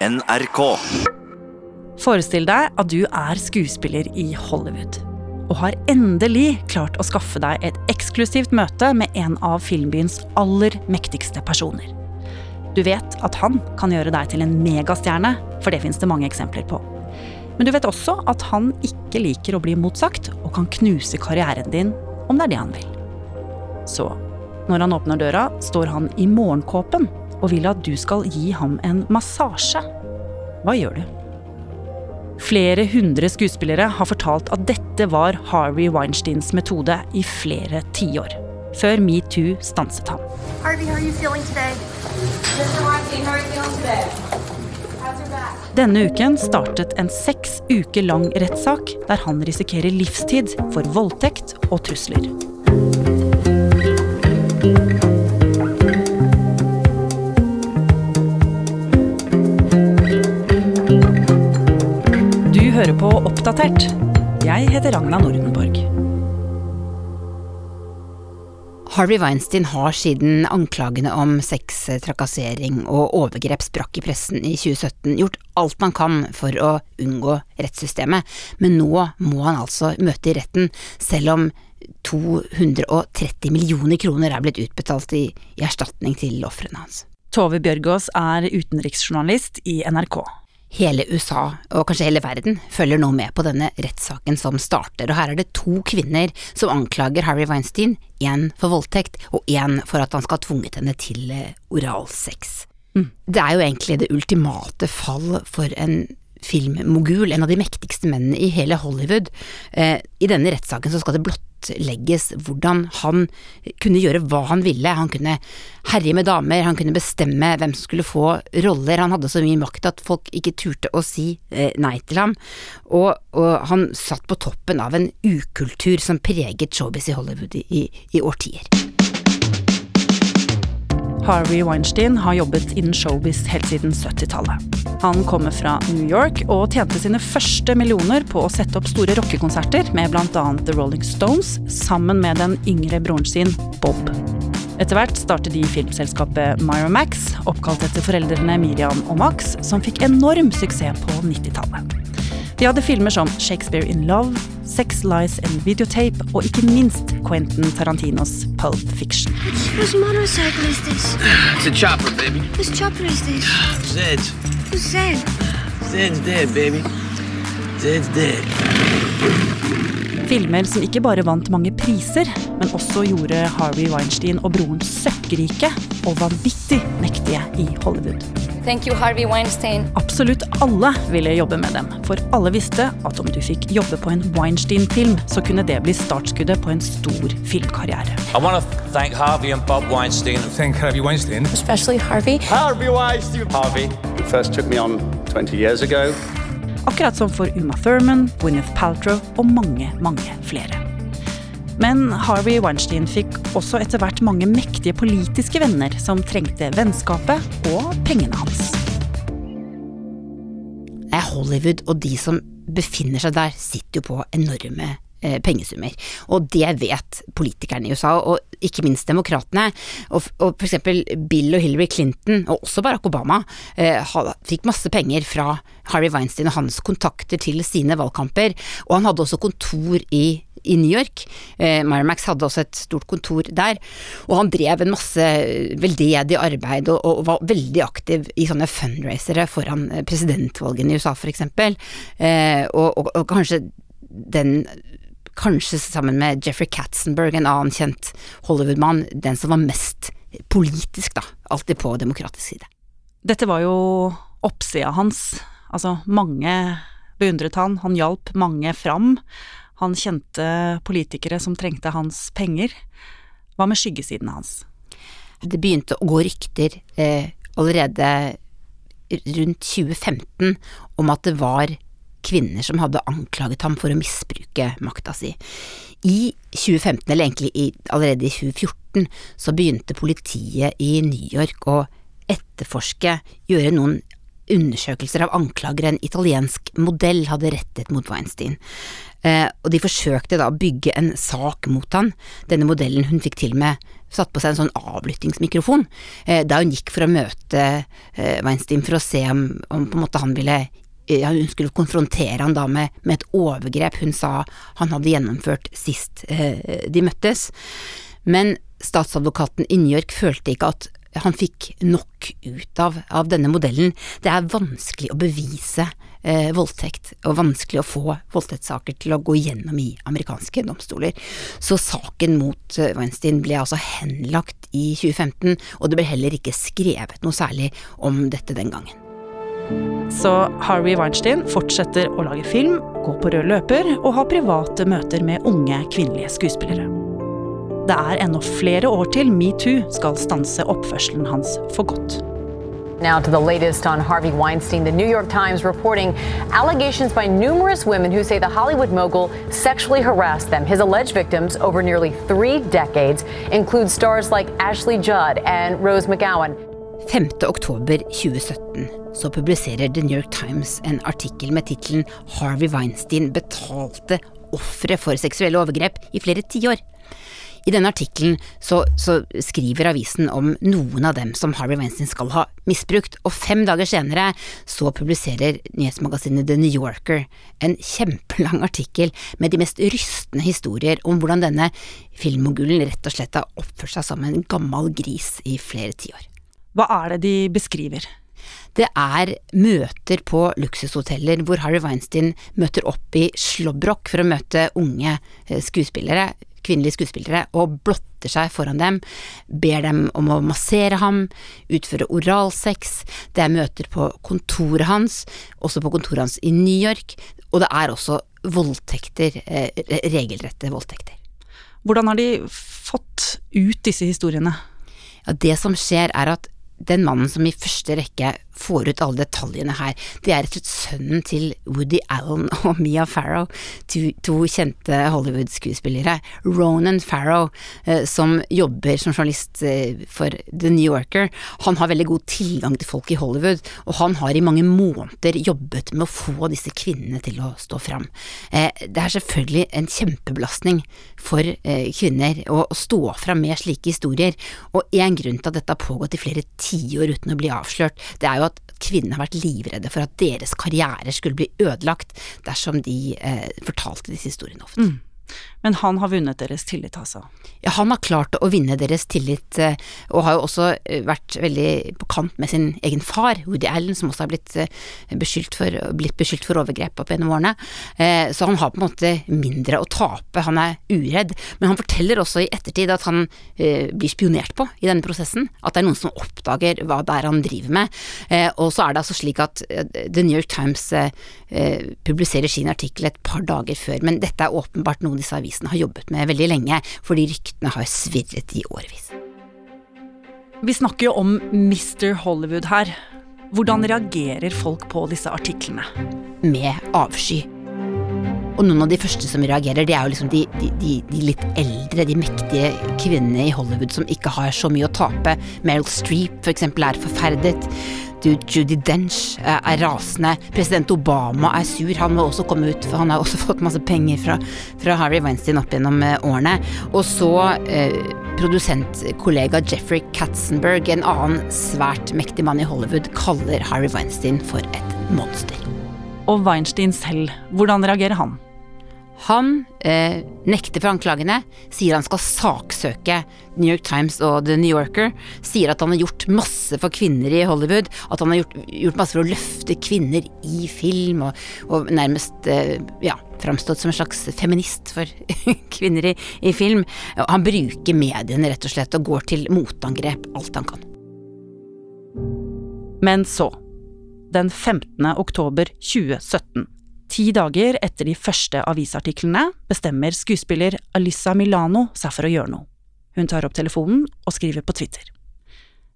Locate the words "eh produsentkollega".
517.70-519.62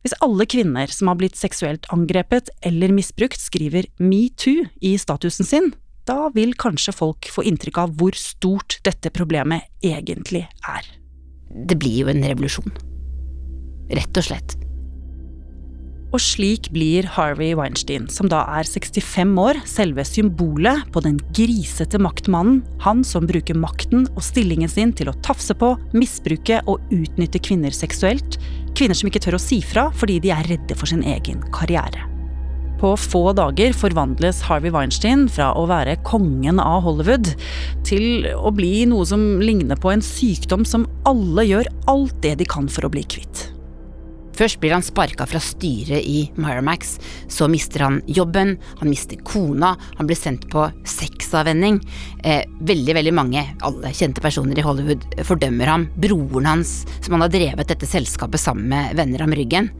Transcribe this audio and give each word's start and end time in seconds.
Hvis 0.02 0.16
alle 0.24 0.44
kvinner 0.50 0.90
som 0.90 1.08
har 1.08 1.16
blitt 1.20 1.38
seksuelt 1.38 1.86
angrepet 1.94 2.50
eller 2.66 2.92
misbrukt 2.92 3.38
skriver 3.40 3.86
metoo 4.02 4.66
i 4.82 4.96
statusen 5.00 5.46
sin, 5.46 5.70
da 6.04 6.28
vil 6.34 6.52
kanskje 6.60 6.92
folk 6.92 7.30
få 7.32 7.46
inntrykk 7.48 7.80
av 7.80 7.94
hvor 7.96 8.18
stort 8.18 8.80
dette 8.84 9.14
problemet 9.14 9.70
egentlig 9.86 10.42
er. 10.66 10.90
Det 11.48 11.78
blir 11.78 12.02
jo 12.02 12.10
en 12.12 12.26
revolusjon. 12.26 12.74
Rett 13.94 14.18
og 14.18 14.26
slett. 14.26 14.58
Og 16.14 16.22
slik 16.22 16.68
blir 16.70 17.08
Harvey 17.10 17.56
Weinstein, 17.58 18.04
som 18.06 18.28
da 18.30 18.44
er 18.54 18.68
65 18.68 19.32
år, 19.42 19.58
selve 19.66 20.04
symbolet 20.06 20.84
på 20.94 21.02
den 21.02 21.16
grisete 21.34 21.98
maktmannen. 21.98 22.60
Han 22.84 23.02
som 23.02 23.26
bruker 23.26 23.58
makten 23.58 24.04
og 24.12 24.22
stillingen 24.22 24.70
sin 24.70 24.92
til 24.94 25.10
å 25.10 25.16
tafse 25.26 25.56
på, 25.58 25.72
misbruke 25.90 26.60
og 26.70 26.84
utnytte 26.94 27.40
kvinner 27.42 27.74
seksuelt. 27.74 28.38
Kvinner 28.78 28.94
som 28.94 29.10
ikke 29.10 29.24
tør 29.26 29.40
å 29.40 29.42
si 29.42 29.58
fra 29.58 29.88
fordi 29.98 30.20
de 30.22 30.30
er 30.34 30.46
redde 30.52 30.76
for 30.78 30.86
sin 30.90 31.02
egen 31.02 31.42
karriere. 31.54 32.06
På 32.78 32.92
få 33.00 33.24
dager 33.34 33.74
forvandles 33.74 34.42
Harvey 34.46 34.70
Weinstein 34.74 35.26
fra 35.32 35.50
å 35.58 35.64
være 35.70 35.96
kongen 36.06 36.62
av 36.62 36.84
Hollywood 36.86 37.32
til 37.86 38.28
å 38.38 38.54
bli 38.54 38.84
noe 38.90 39.06
som 39.08 39.42
ligner 39.42 39.82
på 39.82 39.90
en 39.90 40.04
sykdom 40.04 40.62
som 40.68 40.86
alle 41.10 41.48
gjør 41.48 41.74
alt 41.90 42.14
det 42.22 42.36
de 42.38 42.48
kan 42.54 42.70
for 42.70 42.86
å 42.86 42.94
bli 42.94 43.02
kvitt. 43.02 43.48
Først 44.34 44.58
blir 44.62 44.74
han 44.74 44.82
sparka 44.82 45.26
fra 45.30 45.40
styret 45.42 46.02
i 46.02 46.24
Miramax, 46.34 46.96
så 47.30 47.46
mister 47.50 47.84
han 47.86 48.00
jobben, 48.10 48.56
han 48.80 48.90
mister 48.90 49.20
kona, 49.26 49.74
han 49.98 50.08
blir 50.10 50.18
sendt 50.18 50.48
på 50.50 50.66
sexavvenning. 50.90 51.78
Eh, 52.24 52.42
veldig, 52.66 52.96
veldig 52.98 53.14
mange, 53.14 53.44
alle 53.66 53.92
kjente 53.94 54.24
personer 54.24 54.58
i 54.58 54.64
Hollywood, 54.66 55.06
fordømmer 55.28 55.70
ham. 55.70 55.86
Broren 55.94 56.50
hans, 56.50 56.80
som 57.00 57.14
han 57.14 57.26
har 57.26 57.34
drevet 57.34 57.70
dette 57.70 57.88
selskapet 57.88 58.42
sammen 58.42 58.66
med 58.74 58.98
venner 58.98 59.22
om 59.22 59.36
ryggen. 59.38 59.70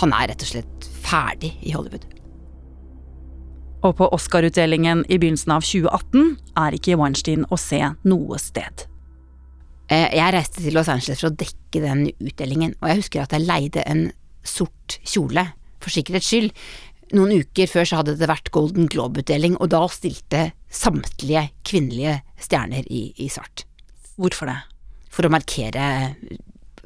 Han 0.00 0.14
er 0.16 0.32
rett 0.32 0.46
og 0.46 0.54
slett 0.54 0.90
ferdig 1.04 1.52
i 1.60 1.74
Hollywood. 1.76 2.06
Og 3.84 3.96
på 3.96 4.08
Oscar-utdelingen 4.12 5.06
i 5.08 5.16
begynnelsen 5.16 5.54
av 5.56 5.64
2018 5.64 6.36
er 6.60 6.76
ikke 6.76 6.98
Weinstein 7.00 7.46
å 7.48 7.60
se 7.60 7.80
noe 8.04 8.40
sted. 8.40 8.89
Eh, 9.90 10.06
jeg 10.14 10.34
reiste 10.36 10.62
til 10.62 10.76
Los 10.76 10.88
Angeles 10.92 11.18
for 11.18 11.32
å 11.32 11.38
dekke 11.40 11.82
den 11.82 12.04
utdelingen, 12.22 12.76
og 12.78 12.92
jeg 12.92 13.02
husker 13.02 13.24
at 13.24 13.34
jeg 13.34 13.46
leide 13.46 13.82
en 13.90 14.04
sort 14.46 15.00
kjole, 15.02 15.48
for 15.82 15.90
sikkerhets 15.90 16.28
skyld. 16.30 16.54
Noen 17.16 17.42
uker 17.42 17.66
før 17.66 17.88
så 17.88 17.98
hadde 17.98 18.14
det 18.20 18.28
vært 18.30 18.52
Golden 18.54 18.86
Globe-utdeling, 18.90 19.56
og 19.58 19.72
da 19.74 19.82
stilte 19.90 20.50
samtlige 20.70 21.48
kvinnelige 21.66 22.20
stjerner 22.38 22.86
i, 22.86 23.08
i 23.18 23.26
svart. 23.32 23.64
Hvorfor 24.20 24.52
det? 24.52 24.60
For 25.10 25.26
å 25.26 25.32
markere 25.32 26.14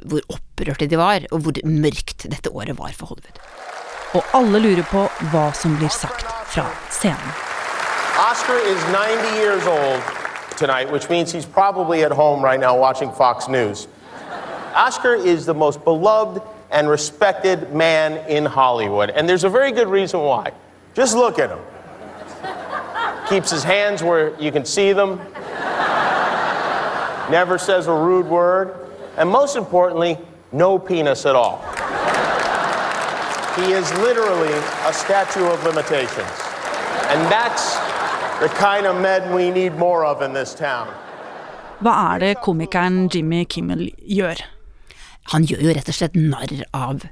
hvor 0.09 0.25
opprørte 0.33 0.89
de 0.89 0.97
var, 0.97 1.29
og 1.29 1.45
hvor 1.45 1.61
mørkt 1.69 2.25
dette 2.33 2.53
året 2.57 2.79
var 2.81 2.97
for 2.97 3.13
Hollywood. 3.13 3.41
Og 4.17 4.37
alle 4.39 4.65
lurer 4.65 4.85
på 4.89 5.05
hva 5.33 5.49
som 5.59 5.77
blir 5.77 5.93
sagt 5.93 6.25
fra 6.49 6.71
scenen. 6.89 7.41
Oscar 8.17 8.57
is 8.65 8.81
90 8.95 9.43
years 9.43 9.67
old 9.69 10.24
tonight, 10.57 10.91
which 10.91 11.09
means 11.09 11.33
he's 11.33 11.47
probably 11.47 12.05
at 12.05 12.13
home 12.13 12.43
right 12.43 12.59
now 12.59 12.79
watching 12.79 13.13
Fox 13.13 13.49
News. 13.49 13.89
Oscar 14.75 15.15
is 15.15 15.47
the 15.47 15.55
most 15.55 15.85
beloved 15.85 16.43
and 16.71 16.89
respected 16.89 17.73
man 17.73 18.29
in 18.29 18.45
Hollywood, 18.45 19.11
and 19.11 19.29
there's 19.29 19.45
a 19.45 19.49
very 19.49 19.73
good 19.73 19.89
reason 19.89 20.21
why. 20.21 20.53
Just 20.95 21.17
look 21.17 21.39
at 21.39 21.51
him. 21.51 21.61
Keeps 23.29 23.51
his 23.51 23.65
hands 23.65 24.03
where 24.03 24.39
you 24.41 24.53
can 24.53 24.65
see 24.65 24.93
them, 24.93 25.19
never 27.31 27.57
says 27.59 27.87
a 27.87 27.93
rude 27.93 28.27
word, 28.27 28.75
and 29.17 29.29
most 29.29 29.57
importantly, 29.57 30.19
no 30.53 30.79
penis 30.79 31.27
at 31.27 31.35
all. 31.35 31.59
He 33.57 33.73
is 33.73 33.91
literally 33.99 34.53
a 34.85 34.93
statue 34.93 35.47
of 35.47 35.63
limitations. 35.65 36.29
And 37.07 37.21
that's 37.31 37.77
kind 38.59 38.87
of 38.87 38.97
men 39.01 39.35
we 39.35 39.51
need 39.51 39.79
more 39.79 40.05
of 40.05 40.23
in 40.23 40.35
this 40.35 40.55
town. 40.55 40.89
Hva 41.83 42.15
er 42.15 42.23
det 42.23 42.33
komikeren 42.45 43.09
Jimmy 43.13 43.45
Kimmel 43.45 43.89
gjør? 44.07 44.41
Han 45.33 45.47
gjør 45.49 45.63
jo 45.67 45.75
rett 45.75 45.91
og 45.91 45.97
slett 45.97 46.17
narr 46.19 46.65
av 46.77 47.07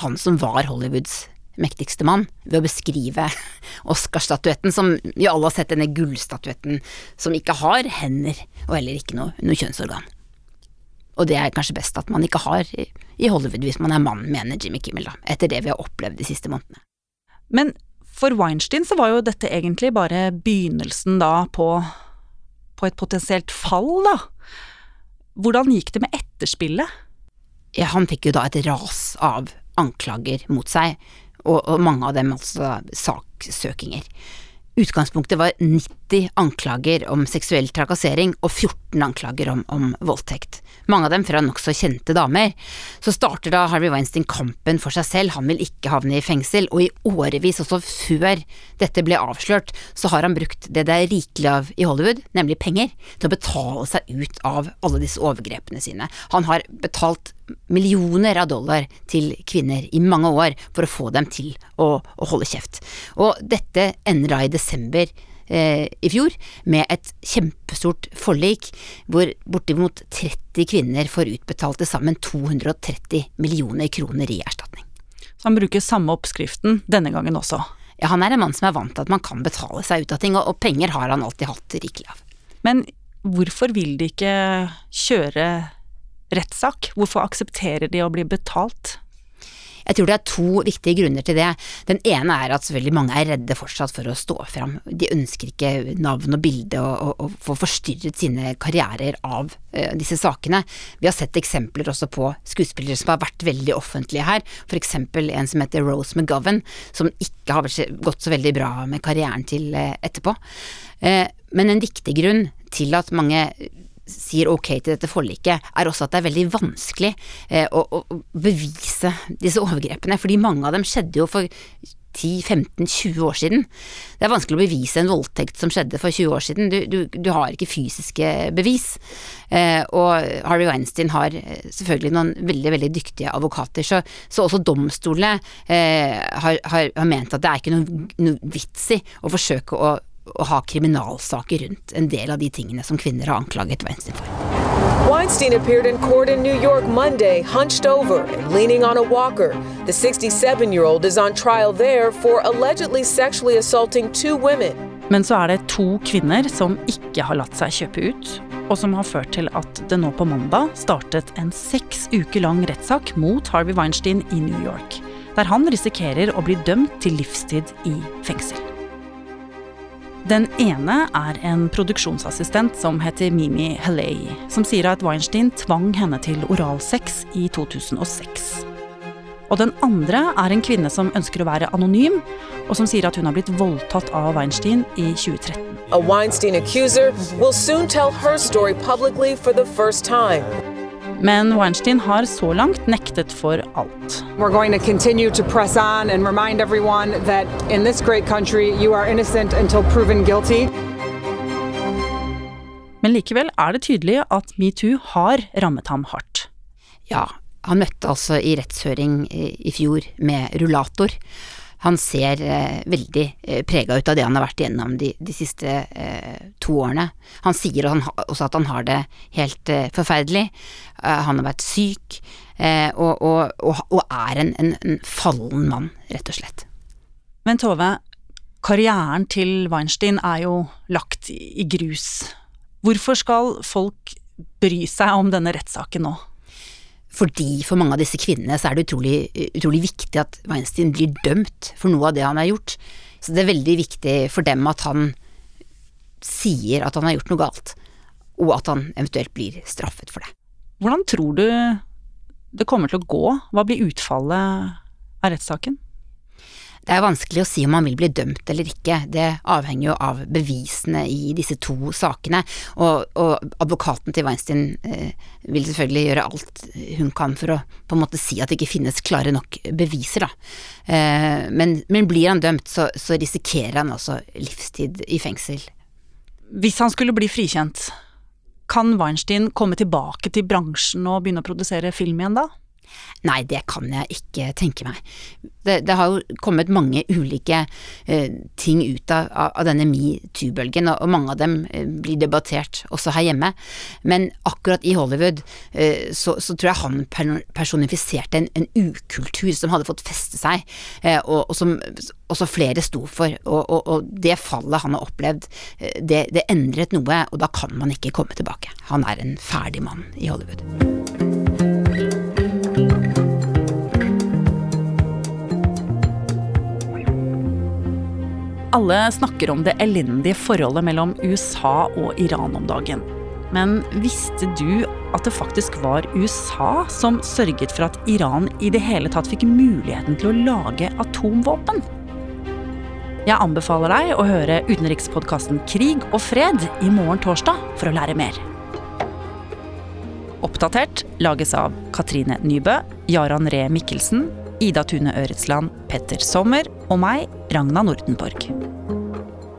han 0.00 0.16
som 0.20 0.36
var 0.40 0.68
Hollywoods 0.68 1.26
mektigste 1.60 2.04
mann, 2.04 2.26
ved 2.44 2.60
å 2.60 2.66
beskrive 2.66 3.28
Oscar-statuetten, 3.92 4.72
som 4.72 4.92
vi 5.14 5.28
alle 5.28 5.48
har 5.48 5.54
sett 5.56 5.72
denne 5.72 5.88
gullstatuetten 5.96 6.82
som 7.16 7.36
ikke 7.36 7.56
har 7.62 7.88
hender, 8.00 8.36
og 8.68 8.76
heller 8.76 9.00
ikke 9.00 9.16
noe, 9.16 9.32
noe 9.40 9.56
kjønnsorgan. 9.56 10.04
Og 11.16 11.30
det 11.30 11.38
er 11.40 11.54
kanskje 11.56 11.78
best 11.78 11.96
at 11.96 12.12
man 12.12 12.24
ikke 12.26 12.42
har 12.44 12.68
i, 12.76 12.90
i 13.16 13.30
Hollywood 13.32 13.64
hvis 13.64 13.80
man 13.80 13.94
er 13.96 14.04
mann, 14.04 14.26
mener 14.28 14.60
Jimmy 14.60 14.82
Kimmel, 14.84 15.08
da, 15.08 15.16
etter 15.24 15.48
det 15.48 15.62
vi 15.64 15.72
har 15.72 15.80
opplevd 15.80 16.20
de 16.20 16.28
siste 16.28 16.52
månedene. 16.52 16.84
Men 17.56 17.72
for 18.16 18.36
Weinstein 18.38 18.86
så 18.88 18.96
var 18.98 19.12
jo 19.12 19.24
dette 19.24 19.50
egentlig 19.52 19.92
bare 19.96 20.30
begynnelsen 20.32 21.18
da 21.20 21.44
på, 21.52 21.68
på 22.76 22.88
et 22.88 22.96
potensielt 22.96 23.52
fall, 23.52 23.90
da. 24.06 24.16
Hvordan 25.36 25.68
gikk 25.74 25.92
det 25.92 26.02
med 26.06 26.16
etterspillet? 26.16 26.88
Ja, 27.76 27.90
han 27.92 28.08
fikk 28.08 28.30
jo 28.30 28.36
da 28.38 28.46
et 28.48 28.56
ras 28.64 29.18
av 29.20 29.52
anklager 29.76 30.46
mot 30.48 30.68
seg, 30.70 30.96
og, 31.44 31.60
og 31.60 31.82
mange 31.84 32.08
av 32.08 32.16
dem 32.16 32.32
altså 32.32 32.78
saksøkinger. 32.96 34.06
Utgangspunktet 34.78 35.38
var 35.38 35.52
90 35.58 36.28
anklager 36.34 37.06
om 37.08 37.22
seksuell 37.24 37.70
trakassering 37.72 38.34
og 38.44 38.50
14 38.50 39.00
anklager 39.06 39.48
om, 39.48 39.62
om 39.72 39.94
voldtekt. 40.04 40.58
Mange 40.92 41.08
av 41.08 41.14
dem 41.14 41.24
fra 41.24 41.40
nokså 41.40 41.72
kjente 41.72 42.12
damer. 42.12 42.52
Så 43.00 43.14
starter 43.16 43.54
da 43.54 43.62
Harvey 43.72 43.88
Weinstein 43.88 44.26
kampen 44.28 44.76
for 44.82 44.92
seg 44.92 45.06
selv, 45.08 45.32
han 45.32 45.48
vil 45.48 45.62
ikke 45.64 45.94
havne 45.94 46.18
i 46.18 46.24
fengsel, 46.24 46.68
og 46.76 46.84
i 46.84 46.90
årevis, 47.08 47.62
også 47.64 47.80
før 47.80 48.44
dette 48.82 49.06
ble 49.06 49.16
avslørt, 49.16 49.72
så 49.96 50.12
har 50.12 50.28
han 50.28 50.36
brukt 50.36 50.68
det 50.68 50.84
det 50.90 50.98
er 50.98 51.08
rikelig 51.08 51.50
av 51.54 51.72
i 51.72 51.88
Hollywood, 51.88 52.20
nemlig 52.36 52.60
penger, 52.60 52.92
til 53.16 53.30
å 53.30 53.32
betale 53.32 53.88
seg 53.88 54.12
ut 54.12 54.44
av 54.44 54.68
alle 54.84 55.00
disse 55.00 55.24
overgrepene 55.24 55.80
sine. 55.80 56.12
Han 56.36 56.44
har 56.52 56.68
betalt 56.84 57.32
millioner 57.72 58.40
av 58.42 58.50
dollar 58.50 58.86
til 59.10 59.32
kvinner 59.46 59.86
i 59.92 60.02
mange 60.02 60.30
år 60.32 60.56
for 60.72 60.86
å 60.86 60.90
få 60.90 61.08
dem 61.14 61.28
til 61.30 61.54
å, 61.82 61.96
å 62.00 62.28
holde 62.32 62.48
kjeft. 62.48 62.82
Og 63.22 63.38
dette 63.42 63.92
ender 64.08 64.34
da 64.34 64.42
i 64.44 64.52
desember 64.52 65.06
eh, 65.06 65.86
i 65.86 66.12
fjor 66.12 66.34
med 66.64 66.86
et 66.92 67.12
kjempestort 67.22 68.10
forlik 68.16 68.70
hvor 69.06 69.30
bortimot 69.44 70.04
30 70.10 70.68
kvinner 70.72 71.10
får 71.10 71.32
utbetalt 71.36 71.82
til 71.82 71.90
sammen 71.90 72.18
230 72.18 73.32
millioner 73.42 73.90
kroner 73.92 74.30
i 74.32 74.42
erstatning. 74.44 74.84
Så 75.36 75.50
han 75.50 75.58
bruker 75.58 75.84
samme 75.84 76.14
oppskriften 76.16 76.80
denne 76.90 77.12
gangen 77.14 77.36
også? 77.38 77.60
Ja, 77.96 78.10
han 78.12 78.24
er 78.24 78.34
en 78.34 78.42
mann 78.42 78.54
som 78.56 78.68
er 78.68 78.76
vant 78.76 78.92
til 78.96 79.06
at 79.06 79.12
man 79.12 79.22
kan 79.24 79.42
betale 79.44 79.82
seg 79.86 80.04
ut 80.04 80.12
av 80.12 80.20
ting, 80.20 80.36
og, 80.36 80.44
og 80.50 80.60
penger 80.60 80.92
har 80.92 81.12
han 81.12 81.24
alltid 81.24 81.48
hatt 81.48 81.76
rikelig 81.80 82.08
av. 82.12 82.20
Men 82.66 82.82
hvorfor 83.26 83.72
vil 83.76 83.96
de 84.00 84.10
ikke 84.10 84.34
kjøre 84.92 85.46
rettssak? 86.34 86.92
Hvorfor 86.96 87.24
aksepterer 87.26 87.90
de 87.92 88.04
å 88.04 88.12
bli 88.12 88.26
betalt? 88.28 88.98
Jeg 89.86 89.98
tror 89.98 90.08
det 90.08 90.14
er 90.16 90.24
to 90.26 90.62
viktige 90.66 90.98
grunner 90.98 91.22
til 91.26 91.36
det. 91.38 91.48
Den 91.86 92.00
ene 92.10 92.36
er 92.42 92.54
at 92.56 92.66
selvfølgelig 92.66 92.94
mange 92.96 93.18
er 93.18 93.28
redde 93.30 93.56
fortsatt 93.58 93.94
for 93.94 94.10
å 94.10 94.16
stå 94.18 94.36
fram. 94.50 94.76
De 94.84 95.10
ønsker 95.14 95.52
ikke 95.52 95.94
navn 96.02 96.34
og 96.34 96.42
bilde 96.42 96.80
og, 96.82 96.96
og, 97.04 97.22
og 97.22 97.36
få 97.46 97.54
forstyrret 97.60 98.18
sine 98.18 98.56
karrierer 98.62 99.18
av 99.22 99.54
uh, 99.54 99.92
disse 99.98 100.18
sakene. 100.18 100.64
Vi 100.98 101.06
har 101.06 101.14
sett 101.14 101.38
eksempler 101.38 101.92
også 101.92 102.10
på 102.10 102.32
skuespillere 102.42 102.98
som 102.98 103.14
har 103.14 103.22
vært 103.22 103.46
veldig 103.46 103.76
offentlige 103.76 104.26
her. 104.26 104.42
Eksempel 104.76 105.30
en 105.32 105.46
som 105.48 105.62
heter 105.62 105.86
Rose 105.86 106.18
McGovern, 106.18 106.60
som 106.92 107.08
ikke 107.22 107.54
har 107.54 107.70
gått 108.04 108.26
så 108.26 108.34
veldig 108.34 108.52
bra 108.58 108.70
med 108.90 109.04
karrieren 109.06 109.46
til 109.46 109.70
uh, 109.72 109.94
etterpå. 110.02 110.34
Uh, 110.98 111.24
men 111.56 111.70
en 111.70 111.82
viktig 111.82 112.18
grunn 112.18 112.48
til 112.74 112.92
at 112.98 113.14
mange 113.14 113.46
sier 114.06 114.50
ok 114.52 114.72
til 114.76 114.94
dette 114.94 115.10
forliket, 115.10 115.70
er 115.74 115.90
også 115.90 116.06
at 116.06 116.14
det 116.14 116.20
er 116.20 116.28
veldig 116.28 116.46
vanskelig 116.54 117.12
eh, 117.50 117.66
å, 117.70 117.82
å, 117.82 118.22
bevise 118.32 119.12
disse 119.42 119.62
overgrepene, 119.62 120.18
fordi 120.20 120.40
mange 120.40 120.66
av 120.66 120.76
dem 120.76 120.86
skjedde 120.86 121.22
jo 121.22 121.28
for 121.30 121.48
10-15-20 122.16 123.20
år 123.26 123.36
siden. 123.36 123.64
Det 124.16 124.26
er 124.26 124.32
vanskelig 124.32 124.56
å 124.56 124.62
bevise 124.62 125.02
en 125.02 125.10
voldtekt 125.10 125.60
som 125.60 125.72
skjedde 125.72 126.00
for 126.00 126.14
20 126.14 126.32
år 126.32 126.44
siden, 126.46 126.70
du, 126.72 126.78
du, 126.88 126.98
du 127.12 127.30
har 127.34 127.52
ikke 127.52 127.68
fysiske 127.68 128.30
bevis. 128.56 128.94
Eh, 129.50 129.82
og 129.92 130.24
Harvey 130.46 130.68
Weinstein 130.68 131.12
har 131.14 131.36
eh, 131.36 131.66
selvfølgelig 131.68 132.14
noen 132.16 132.32
veldig, 132.48 132.72
veldig 132.76 132.92
dyktige 132.96 133.34
advokater, 133.36 133.86
så, 133.86 134.00
så 134.32 134.46
også 134.46 134.62
domstolene 134.64 135.36
eh, 135.68 136.16
har, 136.16 136.60
har, 136.64 136.90
har, 136.96 137.08
ment 137.08 137.36
at 137.36 137.44
det 137.44 137.52
er 137.52 137.62
ikke 137.62 137.76
noen, 137.76 138.08
noe 138.22 138.54
vits 138.56 138.90
i 138.96 139.00
å 139.22 139.32
forsøke 139.32 139.76
å 139.76 139.96
å 140.34 140.46
ha 140.50 140.60
kriminalsaker 140.66 141.64
rundt 141.66 141.94
en 141.94 142.08
del 142.12 142.30
av 142.30 142.42
de 142.42 142.50
tingene 142.50 142.82
som 142.86 142.98
kvinner 142.98 143.30
har 143.30 143.44
anklaget 143.44 143.86
Weinstein 143.86 144.16
for. 144.18 144.56
Weinstein 145.10 145.54
appeared 145.54 145.86
in 145.86 145.98
court 145.98 146.28
in 146.28 146.42
New 146.42 146.60
York 146.60 146.84
Monday, 146.84 147.42
hunched 147.42 147.86
over 147.86 148.24
and 148.24 148.52
leaning 148.52 148.84
on 148.84 148.96
a 148.98 149.02
walker. 149.02 149.54
The 149.86 149.92
67 149.92 150.72
year 150.72 150.84
old 150.84 151.04
is 151.04 151.16
on 151.16 151.34
trial 151.34 151.72
there 151.72 152.10
for 152.10 152.40
allegedly 152.40 153.04
sexually 153.04 153.56
assaulting 153.56 154.12
two 154.12 154.36
women. 154.36 154.74
Men 155.08 155.22
så 155.22 155.38
er 155.44 155.52
det 155.52 155.68
to 155.70 156.00
kvinner 156.02 156.48
som 156.50 156.74
ikke 156.90 157.22
har 157.22 157.38
latt 157.38 157.54
seg 157.54 157.70
kjøpe 157.76 158.10
ut, 158.10 158.30
og 158.66 158.74
som 158.80 158.96
har 158.98 159.06
ført 159.06 159.30
til 159.36 159.46
at 159.54 159.82
det 159.86 160.00
nå 160.02 160.10
på 160.18 160.26
mandag 160.26 160.74
startet 160.74 161.30
en 161.38 161.52
seks 161.54 162.08
uker 162.10 162.42
lang 162.42 162.64
rettssak 162.66 163.14
mot 163.14 163.46
Harvey 163.54 163.76
Weinstein 163.78 164.24
i 164.34 164.42
New 164.42 164.66
York, 164.66 164.98
der 165.38 165.46
han 165.46 165.70
risikerer 165.70 166.34
å 166.34 166.42
bli 166.42 166.58
dømt 166.66 166.98
til 167.04 167.14
livstid 167.20 167.70
i 167.86 167.94
fengsel. 168.26 168.75
Den 170.26 170.48
ene 170.58 171.04
er 171.14 171.36
en 171.46 171.68
produksjonsassistent 171.70 172.74
som 172.74 172.96
heter 172.98 173.30
Mimi 173.30 173.76
Haley, 173.78 174.24
som 174.50 174.64
sier 174.66 174.88
at 174.90 175.04
Weinstein 175.06 175.52
tvang 175.54 175.92
henne 175.94 176.18
til 176.18 176.40
oralsex 176.50 177.20
i 177.38 177.44
2006. 177.54 178.48
Og 179.46 179.60
den 179.60 179.70
andre 179.86 180.24
er 180.34 180.50
en 180.50 180.64
kvinne 180.66 180.90
som 180.90 181.12
ønsker 181.14 181.44
å 181.44 181.46
være 181.46 181.70
anonym, 181.78 182.18
og 182.66 182.74
som 182.74 182.90
sier 182.90 183.06
at 183.06 183.14
hun 183.14 183.30
har 183.30 183.38
blitt 183.38 183.54
voldtatt 183.54 184.10
av 184.10 184.34
Weinstein 184.34 184.82
i 184.98 185.12
2013. 185.14 185.62
A 185.94 186.02
Weinstein 186.02 186.58
accuser 186.58 187.14
will 187.38 187.54
soon 187.54 187.86
tell 187.86 188.10
her 188.10 188.36
story 188.36 188.74
publicly 188.74 189.36
for 189.36 189.52
the 189.52 189.66
first 189.78 190.04
time. 190.04 190.65
Men 191.20 191.52
Weinstein 191.56 192.00
har 192.00 192.24
så 192.24 192.52
langt 192.52 192.86
nektet 192.86 193.32
for 193.32 193.62
alt. 193.74 194.24
We're 194.38 194.52
going 194.52 194.72
to 194.72 194.78
continue 194.78 195.30
to 195.30 195.42
press 195.44 195.76
on 195.76 196.10
and 196.10 196.26
remind 196.26 196.60
everyone 196.60 197.10
that 197.24 197.46
in 197.70 197.84
this 197.84 198.00
great 198.00 198.26
country 198.26 198.68
you 198.82 198.92
are 198.94 199.10
innocent 199.10 199.52
until 199.52 199.82
proven 199.82 200.24
guilty. 200.24 200.68
Men 203.00 203.12
likevel 203.14 203.48
er 203.58 203.72
det 203.72 203.82
tydelig 203.86 204.24
at 204.30 204.52
metoo 204.58 204.98
har 205.14 205.40
rammet 205.62 205.88
ham 205.88 206.04
hardt. 206.10 206.48
Ja, 207.10 207.24
han 207.64 207.80
møtte 207.80 208.08
altså 208.12 208.36
i 208.36 208.56
rettshøring 208.58 209.24
i 209.32 209.72
fjor 209.72 210.04
med 210.18 210.60
rullator. 210.60 211.14
Han 211.84 211.98
ser 212.00 212.40
eh, 212.40 212.80
veldig 212.88 213.24
eh, 213.42 213.62
prega 213.68 213.98
ut 213.98 214.08
av 214.08 214.16
det 214.16 214.24
han 214.24 214.36
har 214.38 214.46
vært 214.46 214.62
igjennom 214.62 214.96
de, 215.00 215.12
de 215.18 215.34
siste 215.36 215.74
eh, 215.84 216.48
to 216.62 216.78
årene. 216.86 217.10
Han 217.44 217.56
sier 217.56 217.90
han, 217.90 218.02
også 218.26 218.48
at 218.48 218.56
han 218.56 218.68
har 218.70 218.86
det 218.88 218.98
helt 219.36 219.72
eh, 219.72 219.90
forferdelig. 219.94 220.46
Eh, 221.02 221.22
han 221.28 221.42
har 221.42 221.48
vært 221.50 221.64
syk, 221.66 222.20
eh, 222.56 222.88
og, 222.94 223.20
og, 223.20 223.52
og, 223.60 223.84
og, 223.90 224.02
er 224.08 224.42
en, 224.42 224.54
en, 224.62 224.74
en, 224.80 224.98
fallen 225.04 225.68
mann, 225.70 225.90
rett 226.12 226.32
og 226.32 226.38
slett. 226.40 226.66
Men 227.46 227.60
Tove, 227.62 227.92
karrieren 228.66 229.28
til 229.30 229.68
Weinstein 229.70 230.18
er 230.24 230.46
jo 230.46 230.56
lagt 230.90 231.30
i, 231.30 231.38
i 231.60 231.68
grus. 231.70 232.32
Hvorfor 232.86 233.18
skal 233.18 233.52
folk 233.66 234.16
bry 234.62 234.84
seg 234.90 235.12
om 235.16 235.30
denne 235.34 235.52
rettssaken 235.54 236.08
nå? 236.08 236.16
Fordi 237.16 237.62
for 237.64 237.80
mange 237.80 237.96
av 237.96 238.02
disse 238.02 238.18
kvinnene 238.20 238.58
så 238.60 238.70
er 238.70 238.76
det 238.76 238.86
utrolig, 238.88 239.16
utrolig, 239.56 239.80
viktig 239.86 240.20
at 240.20 240.36
Weinstein 240.50 240.92
blir 240.92 241.14
dømt 241.24 241.72
for 241.78 241.92
noe 241.92 242.10
av 242.10 242.16
det 242.16 242.26
han 242.26 242.40
har 242.40 242.50
gjort. 242.50 242.76
Så 243.24 243.32
det 243.32 243.42
er 243.42 243.52
veldig 243.54 243.76
viktig 243.80 244.16
for 244.32 244.46
dem 244.46 244.66
at 244.68 244.84
han 244.84 245.10
sier 246.24 246.84
at 246.84 246.96
han 246.98 247.06
har 247.08 247.16
gjort 247.16 247.32
noe 247.32 247.40
galt, 247.40 247.72
og 248.42 248.52
at 248.58 248.68
han 248.72 248.84
eventuelt 248.96 249.32
blir 249.36 249.60
straffet 249.68 250.12
for 250.12 250.24
det. 250.24 250.34
Hvordan 250.82 251.06
tror 251.08 251.38
du 251.38 251.46
det 252.56 252.68
kommer 252.68 252.92
til 252.92 253.00
å 253.00 253.08
gå? 253.08 253.24
Hva 253.56 253.64
blir 253.64 253.86
utfallet 253.88 254.76
av 255.24 255.32
rettssaken? 255.32 255.78
Det 256.86 256.94
er 256.94 257.02
vanskelig 257.02 257.42
å 257.42 257.48
si 257.48 257.64
om 257.66 257.74
han 257.74 257.86
vil 257.88 257.96
bli 257.98 258.08
dømt 258.14 258.50
eller 258.52 258.68
ikke, 258.70 259.00
det 259.10 259.26
avhenger 259.50 259.88
jo 259.88 259.94
av 260.06 260.20
bevisene 260.30 261.02
i 261.10 261.32
disse 261.34 261.56
to 261.58 261.90
sakene, 261.90 262.44
og, 262.78 263.08
og 263.18 263.56
advokaten 263.64 264.14
til 264.14 264.26
Weinstein 264.28 264.62
eh, 264.86 265.10
vil 265.50 265.66
selvfølgelig 265.66 266.04
gjøre 266.06 266.26
alt 266.28 266.62
hun 267.00 267.10
kan 267.16 267.34
for 267.38 267.56
å 267.56 267.58
på 267.90 267.98
en 267.98 268.04
måte 268.04 268.20
si 268.22 268.38
at 268.38 268.52
det 268.52 268.60
ikke 268.60 268.70
finnes 268.76 269.02
klare 269.02 269.34
nok 269.34 269.58
beviser, 269.74 270.28
da. 270.28 270.30
Eh, 270.86 271.48
men, 271.50 271.80
men, 271.90 272.06
blir 272.06 272.30
han 272.30 272.42
dømt, 272.44 272.70
så, 272.70 272.86
så 272.94 273.18
risikerer 273.18 273.80
han 273.82 273.90
altså 273.96 274.20
livstid 274.38 275.02
i 275.10 275.18
fengsel. 275.22 275.58
Hvis 276.54 276.78
han 276.78 276.94
skulle 276.94 277.16
bli 277.16 277.26
frikjent, 277.26 277.88
kan 278.70 278.94
Weinstein 279.00 279.50
komme 279.58 279.78
tilbake 279.78 280.30
til 280.30 280.46
bransjen 280.46 281.06
og 281.10 281.24
begynne 281.24 281.42
å 281.42 281.46
produsere 281.46 281.94
film 281.94 282.22
igjen 282.22 282.38
da? 282.38 282.46
Nei, 283.26 283.42
det 283.48 283.64
kan 283.70 283.88
jeg 283.90 284.18
ikke 284.18 284.50
tenke 284.58 284.86
meg. 284.86 284.98
Det, 285.66 285.80
det 285.86 285.96
har 285.98 286.12
jo 286.12 286.36
kommet 286.44 286.70
mange 286.70 287.02
ulike 287.10 287.64
eh, 288.06 288.28
ting 288.60 288.82
ut 288.84 289.10
av, 289.10 289.30
av 289.48 289.66
denne 289.66 289.86
metoo-bølgen, 289.88 290.90
og, 290.92 291.00
og, 291.02 291.10
mange 291.10 291.34
av 291.34 291.40
dem 291.40 291.56
eh, 291.74 291.86
blir 291.86 292.20
debattert 292.20 292.84
også 292.94 293.14
her 293.16 293.26
hjemme. 293.30 293.52
Men 294.06 294.28
akkurat 294.46 294.84
i 294.86 294.94
Hollywood 294.98 295.42
eh, 295.72 296.12
så, 296.14 296.36
så, 296.38 296.54
tror 296.54 296.70
jeg 296.70 296.82
han 296.84 297.40
personifiserte 297.56 298.42
en, 298.42 298.50
en, 298.54 298.68
ukultur 298.76 299.50
som 299.56 299.72
hadde 299.72 299.88
fått 299.88 300.04
feste 300.06 300.38
seg, 300.38 300.62
eh, 301.02 301.18
og, 301.24 301.48
og, 301.48 301.56
som 301.58 301.76
også 302.32 302.48
flere 302.50 302.84
sto 302.84 303.04
for. 303.10 303.34
Og, 303.46 303.72
og 303.90 304.10
det 304.10 304.38
fallet 304.42 304.84
han 304.84 304.94
har 304.94 305.08
opplevd, 305.08 305.50
eh, 305.80 305.98
det, 305.98 306.26
det 306.36 306.46
endret 306.52 306.94
noe, 306.94 307.24
og 307.32 307.42
da 307.42 307.50
kan 307.50 307.74
man 307.78 307.94
ikke 307.94 308.14
komme 308.20 308.38
tilbake. 308.38 308.70
Han 308.92 309.06
er 309.08 309.22
en 309.22 309.34
ferdig 309.42 309.82
mann 309.86 310.06
i 310.14 310.30
Hollywood. 310.30 311.35
Alle 318.76 319.12
snakker 319.12 319.50
om 319.50 319.62
det 319.64 319.72
elendige 319.80 320.36
forholdet 320.36 320.84
mellom 320.84 321.14
USA 321.22 321.86
og 321.96 322.18
Iran 322.20 322.58
om 322.58 322.66
dagen. 322.68 323.00
Men 323.56 323.78
visste 324.02 324.50
du 324.58 324.82
at 325.16 325.24
det 325.24 325.32
faktisk 325.32 325.78
var 325.80 326.04
USA 326.12 326.82
som 326.92 327.16
sørget 327.24 327.72
for 327.72 327.86
at 327.86 327.96
Iran 328.04 328.50
i 328.60 328.68
det 328.68 328.82
hele 328.84 329.08
tatt 329.08 329.30
fikk 329.32 329.46
muligheten 329.48 330.18
til 330.20 330.28
å 330.28 330.36
lage 330.50 330.90
atomvåpen? 331.00 331.80
Jeg 333.24 333.40
anbefaler 333.40 333.96
deg 333.96 334.12
å 334.12 334.28
høre 334.28 334.60
utenrikspodkasten 334.68 335.64
Krig 335.64 336.04
og 336.10 336.20
fred 336.20 336.68
i 336.84 336.92
morgen 336.92 337.24
torsdag 337.24 337.56
for 337.80 337.88
å 337.88 337.96
lære 337.96 338.18
mer. 338.20 338.36
Oppdatert 340.44 341.06
lages 341.24 341.56
av 341.56 341.72
Katrine 341.96 342.36
Nybø, 342.44 342.82
Jaran 343.08 343.48
Ree 343.48 343.72
Mikkelsen, 343.72 344.28
Ida 344.60 344.84
Tune 344.88 345.12
Øretsland, 345.20 345.72
Petter 345.90 346.22
Sommer 346.24 346.68
og 346.88 347.00
meg, 347.02 347.26
Ragna 347.52 347.84
Nordenborg. 347.84 348.48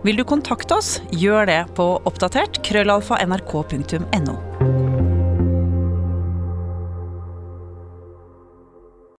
Vil 0.08 0.18
du 0.18 0.24
kontakte 0.28 0.78
oss, 0.78 0.98
gjør 1.12 1.50
det 1.50 1.62
på 1.78 1.90
oppdatert 2.08 2.62
krøllalfa 2.66 3.20
nrk.no. 3.28 4.47